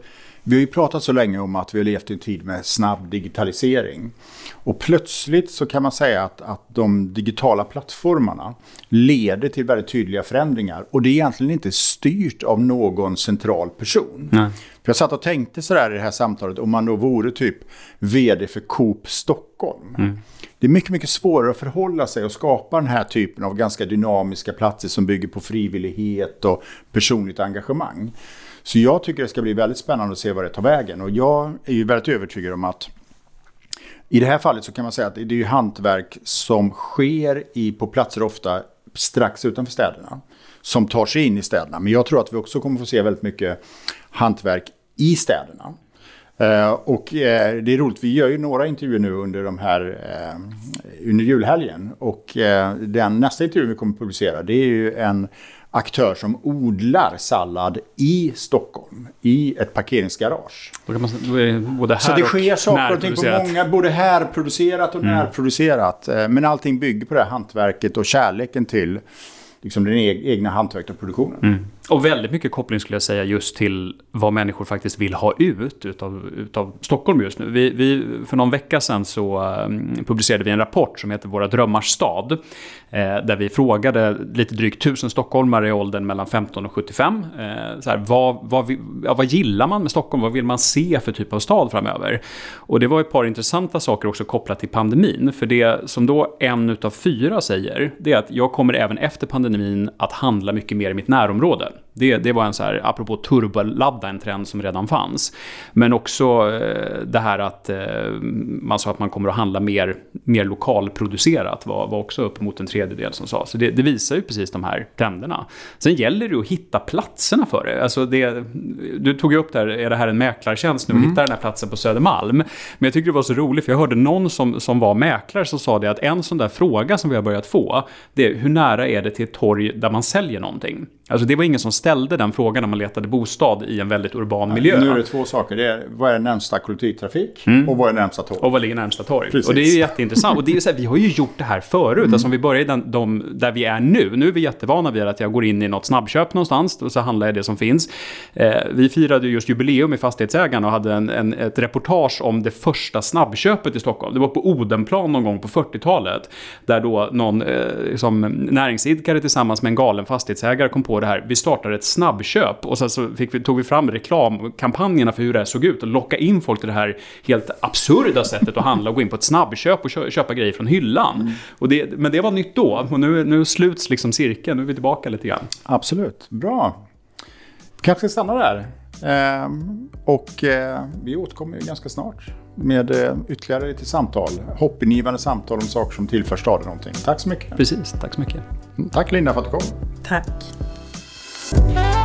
vi 0.47 0.55
har 0.55 0.59
ju 0.59 0.67
pratat 0.67 1.03
så 1.03 1.11
länge 1.11 1.39
om 1.39 1.55
att 1.55 1.75
vi 1.75 1.79
har 1.79 1.83
levt 1.83 2.09
i 2.09 2.13
en 2.13 2.19
tid 2.19 2.45
med 2.45 2.65
snabb 2.65 3.09
digitalisering. 3.09 4.11
Och 4.51 4.79
plötsligt 4.79 5.51
så 5.51 5.65
kan 5.65 5.83
man 5.83 5.91
säga 5.91 6.23
att, 6.23 6.41
att 6.41 6.61
de 6.67 7.13
digitala 7.13 7.63
plattformarna 7.63 8.55
leder 8.89 9.49
till 9.49 9.65
väldigt 9.65 9.87
tydliga 9.87 10.23
förändringar. 10.23 10.85
Och 10.91 11.01
det 11.01 11.09
är 11.09 11.11
egentligen 11.11 11.51
inte 11.51 11.71
styrt 11.71 12.43
av 12.43 12.61
någon 12.61 13.17
central 13.17 13.69
person. 13.69 14.29
Nej. 14.31 14.49
För 14.83 14.89
jag 14.89 14.95
satt 14.95 15.13
och 15.13 15.21
tänkte 15.21 15.61
sådär 15.61 15.91
i 15.91 15.93
det 15.93 16.01
här 16.01 16.11
samtalet, 16.11 16.59
om 16.59 16.69
man 16.69 16.85
då 16.85 16.95
vore 16.95 17.31
typ 17.31 17.57
vd 17.99 18.47
för 18.47 18.59
Coop 18.59 19.09
Stockholm. 19.09 19.95
Mm. 19.97 20.19
Det 20.59 20.67
är 20.67 20.71
mycket, 20.71 20.89
mycket 20.89 21.09
svårare 21.09 21.51
att 21.51 21.57
förhålla 21.57 22.07
sig 22.07 22.25
och 22.25 22.31
skapa 22.31 22.77
den 22.81 22.89
här 22.89 23.03
typen 23.03 23.43
av 23.43 23.55
ganska 23.55 23.85
dynamiska 23.85 24.53
platser 24.53 24.87
som 24.87 25.05
bygger 25.05 25.27
på 25.27 25.39
frivillighet 25.39 26.45
och 26.45 26.63
personligt 26.91 27.39
engagemang. 27.39 28.11
Så 28.67 28.79
jag 28.79 29.03
tycker 29.03 29.23
det 29.23 29.29
ska 29.29 29.41
bli 29.41 29.53
väldigt 29.53 29.77
spännande 29.77 30.11
att 30.11 30.17
se 30.17 30.31
vad 30.31 30.43
det 30.43 30.49
tar 30.49 30.61
vägen. 30.61 31.01
Och 31.01 31.09
jag 31.09 31.53
är 31.65 31.73
ju 31.73 31.83
väldigt 31.83 32.07
övertygad 32.07 32.53
om 32.53 32.63
att 32.63 32.89
i 34.09 34.19
det 34.19 34.25
här 34.25 34.37
fallet 34.37 34.63
så 34.63 34.71
kan 34.71 34.83
man 34.83 34.91
säga 34.91 35.07
att 35.07 35.15
det 35.15 35.21
är 35.21 35.31
ju 35.31 35.45
hantverk 35.45 36.17
som 36.23 36.71
sker 36.71 37.43
i, 37.53 37.71
på 37.71 37.87
platser 37.87 38.23
ofta 38.23 38.63
strax 38.93 39.45
utanför 39.45 39.71
städerna. 39.71 40.21
Som 40.61 40.87
tar 40.87 41.05
sig 41.05 41.25
in 41.25 41.37
i 41.37 41.41
städerna. 41.41 41.79
Men 41.79 41.93
jag 41.93 42.05
tror 42.05 42.19
att 42.19 42.33
vi 42.33 42.37
också 42.37 42.59
kommer 42.59 42.79
få 42.79 42.85
se 42.85 43.01
väldigt 43.01 43.23
mycket 43.23 43.63
hantverk 44.09 44.63
i 44.95 45.15
städerna. 45.15 45.73
Eh, 46.37 46.71
och 46.71 47.13
eh, 47.13 47.55
det 47.55 47.73
är 47.73 47.77
roligt, 47.77 48.03
vi 48.03 48.13
gör 48.13 48.29
ju 48.29 48.37
några 48.37 48.67
intervjuer 48.67 48.99
nu 48.99 49.11
under 49.11 49.43
de 49.43 49.57
här 49.57 49.99
eh, 50.11 51.09
under 51.09 51.25
julhelgen. 51.25 51.93
Och 51.99 52.37
eh, 52.37 52.75
den 52.75 53.19
nästa 53.19 53.43
intervju 53.43 53.69
vi 53.69 53.75
kommer 53.75 53.97
publicera 53.97 54.43
det 54.43 54.53
är 54.53 54.67
ju 54.67 54.93
en 54.93 55.27
aktör 55.77 56.15
som 56.15 56.39
odlar 56.43 57.13
sallad 57.17 57.77
i 57.95 58.31
Stockholm, 58.35 59.07
i 59.21 59.55
ett 59.57 59.73
parkeringsgarage. 59.73 60.71
Då 60.85 60.93
kan 60.93 61.01
man, 61.01 61.77
både 61.77 61.93
här 61.93 62.01
Så 62.01 62.15
det 62.15 62.23
sker 62.23 62.55
saker 62.55 62.95
och 62.95 63.01
ting 63.01 63.15
på 63.15 63.43
många, 63.47 63.67
både 63.67 63.89
härproducerat 63.89 64.95
och 64.95 65.03
mm. 65.03 65.15
närproducerat. 65.15 66.07
Eh, 66.07 66.27
men 66.27 66.45
allting 66.45 66.79
bygger 66.79 67.05
på 67.05 67.13
det 67.13 67.23
här 67.23 67.29
hantverket 67.29 67.97
och 67.97 68.05
kärleken 68.05 68.65
till 68.65 68.99
liksom 69.61 69.83
den 69.83 69.93
egna 69.93 70.49
hantverket 70.49 70.89
och 70.89 70.99
produktionen. 70.99 71.39
Mm. 71.43 71.65
Och 71.89 72.05
väldigt 72.05 72.31
mycket 72.31 72.51
koppling 72.51 72.79
skulle 72.79 72.95
jag 72.95 73.01
säga 73.01 73.23
just 73.23 73.55
till 73.55 73.95
vad 74.11 74.33
människor 74.33 74.65
faktiskt 74.65 74.99
vill 74.99 75.13
ha 75.13 75.33
ut 75.39 75.85
utav, 75.85 76.29
utav 76.37 76.73
Stockholm 76.81 77.21
just 77.21 77.39
nu. 77.39 77.51
Vi, 77.51 77.69
vi, 77.69 78.03
för 78.25 78.37
någon 78.37 78.51
vecka 78.51 78.81
sedan 78.81 79.05
så 79.05 79.37
ehm, 79.37 80.05
publicerade 80.05 80.43
vi 80.43 80.51
en 80.51 80.57
rapport 80.57 80.99
som 80.99 81.11
heter 81.11 81.29
Våra 81.29 81.47
drömmars 81.47 81.85
stad. 81.85 82.31
Eh, 82.89 82.99
där 82.99 83.35
vi 83.35 83.49
frågade 83.49 84.17
lite 84.33 84.55
drygt 84.55 84.81
tusen 84.81 85.09
stockholmare 85.09 85.67
i 85.67 85.71
åldern 85.71 86.05
mellan 86.05 86.27
15 86.27 86.65
och 86.65 86.71
75. 86.71 87.25
Eh, 87.39 87.79
så 87.79 87.89
här, 87.89 88.03
vad, 88.07 88.37
vad, 88.41 88.77
ja, 89.03 89.13
vad 89.13 89.25
gillar 89.25 89.67
man 89.67 89.81
med 89.81 89.91
Stockholm? 89.91 90.23
Vad 90.23 90.31
vill 90.31 90.45
man 90.45 90.59
se 90.59 90.99
för 90.99 91.11
typ 91.11 91.33
av 91.33 91.39
stad 91.39 91.71
framöver? 91.71 92.21
Och 92.53 92.79
det 92.79 92.87
var 92.87 93.01
ett 93.01 93.11
par 93.11 93.25
intressanta 93.25 93.79
saker 93.79 94.07
också 94.07 94.23
kopplat 94.23 94.59
till 94.59 94.69
pandemin. 94.69 95.33
För 95.33 95.45
det 95.45 95.89
som 95.89 96.05
då 96.05 96.37
en 96.39 96.69
utav 96.69 96.89
fyra 96.89 97.41
säger, 97.41 97.93
det 97.99 98.13
är 98.13 98.17
att 98.17 98.31
jag 98.31 98.51
kommer 98.51 98.73
även 98.73 98.97
efter 98.97 99.27
pandemin 99.27 99.89
att 99.97 100.11
handla 100.11 100.53
mycket 100.53 100.77
mer 100.77 100.91
i 100.91 100.93
mitt 100.93 101.07
närområde. 101.07 101.71
Det, 101.93 102.17
det 102.17 102.31
var 102.31 102.45
en 102.45 102.53
så 102.53 102.63
här, 102.63 102.81
apropå 102.83 103.17
turboladda, 103.17 104.09
en 104.09 104.19
trend 104.19 104.47
som 104.47 104.61
redan 104.61 104.87
fanns. 104.87 105.33
Men 105.73 105.93
också 105.93 106.23
eh, 106.53 107.01
det 107.05 107.19
här 107.19 107.39
att 107.39 107.69
eh, 107.69 107.77
man 108.61 108.79
sa 108.79 108.91
att 108.91 108.99
man 108.99 109.09
kommer 109.09 109.29
att 109.29 109.35
handla 109.35 109.59
mer, 109.59 109.95
mer 110.11 110.45
lokalproducerat 110.45 111.65
var, 111.65 111.87
var 111.87 111.99
också 111.99 112.21
uppemot 112.21 112.59
en 112.59 112.67
tredjedel 112.67 113.13
som 113.13 113.27
sa. 113.27 113.45
Så 113.45 113.57
det, 113.57 113.71
det, 113.71 113.81
visar 113.81 114.15
ju 114.15 114.21
precis 114.21 114.51
de 114.51 114.63
här 114.63 114.87
trenderna. 114.97 115.45
Sen 115.77 115.95
gäller 115.95 116.29
det 116.29 116.39
att 116.39 116.47
hitta 116.47 116.79
platserna 116.79 117.45
för 117.45 117.63
det. 117.63 117.83
Alltså 117.83 118.05
det 118.05 118.43
du 118.99 119.13
tog 119.13 119.33
ju 119.33 119.39
upp 119.39 119.53
där, 119.53 119.67
är 119.67 119.89
det 119.89 119.95
här 119.95 120.07
en 120.07 120.17
mäklartjänst 120.17 120.87
nu? 120.87 120.95
Mm. 120.95 121.09
Hitta 121.09 121.21
den 121.21 121.31
här 121.31 121.37
platsen 121.37 121.69
på 121.69 121.77
Södermalm. 121.77 122.37
Men 122.37 122.87
jag 122.87 122.93
tycker 122.93 123.05
det 123.05 123.15
var 123.15 123.21
så 123.21 123.33
roligt, 123.33 123.65
för 123.65 123.71
jag 123.71 123.79
hörde 123.79 123.95
någon 123.95 124.29
som, 124.29 124.59
som 124.59 124.79
var 124.79 124.93
mäklare 124.93 125.45
som 125.45 125.59
sa 125.59 125.79
det 125.79 125.89
att 125.89 125.99
en 125.99 126.23
sån 126.23 126.37
där 126.37 126.47
fråga 126.47 126.97
som 126.97 127.09
vi 127.09 127.15
har 127.15 127.23
börjat 127.23 127.45
få, 127.45 127.87
det 128.13 128.25
är 128.25 128.35
hur 128.35 128.49
nära 128.49 128.87
är 128.87 129.01
det 129.01 129.11
till 129.11 129.23
ett 129.23 129.33
torg 129.33 129.73
där 129.75 129.89
man 129.89 130.03
säljer 130.03 130.39
någonting? 130.39 130.87
Alltså 131.09 131.27
det 131.27 131.35
var 131.35 131.43
ingen 131.43 131.59
som 131.59 131.71
ställde 131.71 132.17
den 132.17 132.31
frågan 132.31 132.63
när 132.63 132.67
man 132.67 132.79
letade 132.79 133.07
bostad 133.07 133.63
i 133.63 133.79
en 133.79 133.87
väldigt 133.87 134.15
urban 134.15 134.53
miljö. 134.53 134.79
Nu 134.79 134.91
är 134.91 134.95
det 134.95 135.03
två 135.03 135.25
saker. 135.25 135.55
Det 135.55 135.67
är, 135.67 135.83
vad 135.89 136.11
är 136.11 136.19
närmsta 136.19 136.59
kollektivtrafik 136.59 137.47
mm. 137.47 137.69
och 137.69 137.77
vad 137.77 137.89
är 137.89 137.93
närmsta 137.93 138.23
torg? 138.23 138.39
Och 138.41 138.51
vad 138.51 138.61
ligger 138.61 138.75
närmsta 138.75 139.03
torg? 139.03 139.31
Precis. 139.31 139.49
Och 139.49 139.55
det 139.55 139.61
är 139.61 139.71
ju 139.73 139.79
jätteintressant. 139.79 140.37
Och 140.37 140.43
det 140.43 140.51
är 140.55 140.59
så 140.59 140.69
här, 140.69 140.77
vi 140.77 140.85
har 140.85 140.97
ju 140.97 141.07
gjort 141.07 141.33
det 141.37 141.43
här 141.43 141.59
förut. 141.59 141.97
Mm. 141.97 142.13
Alltså 142.13 142.27
om 142.27 142.31
vi 142.31 142.39
börjar 142.39 142.65
den, 142.65 142.91
de, 142.91 143.25
där 143.31 143.51
vi 143.51 143.65
är 143.65 143.79
nu. 143.79 144.15
Nu 144.15 144.27
är 144.27 144.31
vi 144.31 144.41
jättevana 144.41 144.91
vid 144.91 145.03
att 145.03 145.19
jag 145.19 145.31
går 145.31 145.45
in 145.45 145.61
i 145.61 145.67
något 145.67 145.85
snabbköp 145.85 146.33
någonstans 146.33 146.81
och 146.81 146.91
så 146.91 146.99
handlar 146.99 147.27
jag 147.27 147.35
det 147.35 147.43
som 147.43 147.57
finns. 147.57 147.89
Eh, 148.33 148.51
vi 148.71 148.89
firade 148.89 149.27
just 149.27 149.49
jubileum 149.49 149.93
i 149.93 149.97
Fastighetsägarna 149.97 150.67
och 150.67 150.73
hade 150.73 150.93
en, 150.93 151.09
en, 151.09 151.33
ett 151.33 151.59
reportage 151.59 152.21
om 152.21 152.43
det 152.43 152.51
första 152.51 153.01
snabbköpet 153.01 153.75
i 153.75 153.79
Stockholm. 153.79 154.13
Det 154.13 154.19
var 154.19 154.27
på 154.27 154.47
Odenplan 154.47 155.11
någon 155.11 155.23
gång 155.23 155.39
på 155.39 155.47
40-talet. 155.47 156.29
Där 156.65 156.81
då 156.81 157.09
någon 157.11 157.41
eh, 157.41 157.57
liksom, 157.91 158.21
näringsidkare 158.51 159.19
tillsammans 159.19 159.61
med 159.61 159.69
en 159.69 159.75
galen 159.75 160.05
fastighetsägare 160.05 160.69
kom 160.69 160.83
på 160.83 160.96
det 160.99 161.07
här. 161.07 161.25
Vi 161.27 161.35
startar 161.35 161.71
ett 161.71 161.83
snabbköp 161.83 162.65
och 162.65 162.77
sen 162.77 162.89
så 162.89 163.05
vi, 163.05 163.27
tog 163.27 163.57
vi 163.57 163.63
fram 163.63 163.91
reklamkampanjerna 163.91 165.11
för 165.11 165.23
hur 165.23 165.33
det 165.33 165.39
här 165.39 165.45
såg 165.45 165.65
ut 165.65 165.81
och 165.81 165.87
locka 165.87 166.17
in 166.17 166.41
folk 166.41 166.59
till 166.59 166.67
det 166.67 166.73
här 166.73 166.97
helt 167.27 167.49
absurda 167.59 168.23
sättet 168.23 168.57
att 168.57 168.63
handla 168.63 168.89
och 168.89 168.95
gå 168.95 169.01
in 169.01 169.09
på 169.09 169.15
ett 169.15 169.23
snabbköp 169.23 169.85
och 169.85 170.11
köpa 170.11 170.33
grejer 170.33 170.53
från 170.53 170.67
hyllan. 170.67 171.21
Mm. 171.21 171.33
Och 171.59 171.69
det, 171.69 171.91
men 171.97 172.11
det 172.11 172.21
var 172.21 172.31
nytt 172.31 172.55
då 172.55 172.87
och 172.91 172.99
nu, 172.99 173.23
nu 173.23 173.45
sluts 173.45 173.89
liksom 173.89 174.11
cirkeln, 174.11 174.57
nu 174.57 174.63
är 174.63 174.67
vi 174.67 174.73
tillbaka 174.73 175.09
lite 175.09 175.27
grann. 175.27 175.43
Absolut, 175.63 176.27
bra. 176.29 176.87
Kanske 177.81 178.09
stanna 178.09 178.33
där. 178.33 178.67
Ehm, 179.03 179.89
och 180.05 180.43
eh, 180.43 180.85
vi 181.03 181.15
återkommer 181.15 181.59
ganska 181.59 181.89
snart 181.89 182.31
med 182.55 182.91
eh, 182.91 183.15
ytterligare 183.29 183.67
lite 183.67 183.85
samtal. 183.85 184.29
Hoppingivande 184.57 185.19
samtal 185.19 185.57
om 185.57 185.67
saker 185.67 185.95
som 185.95 186.07
tillför 186.07 186.35
staden 186.35 186.65
någonting. 186.65 186.93
Tack 187.05 187.19
så 187.19 187.29
mycket. 187.29 187.57
Precis, 187.57 187.95
tack 188.01 188.13
så 188.13 188.21
mycket. 188.21 188.41
Tack 188.91 189.11
Linda 189.11 189.33
för 189.33 189.39
att 189.39 189.45
du 189.45 189.51
kom. 189.51 189.79
Tack. 190.03 190.27
Bye. 191.51 191.96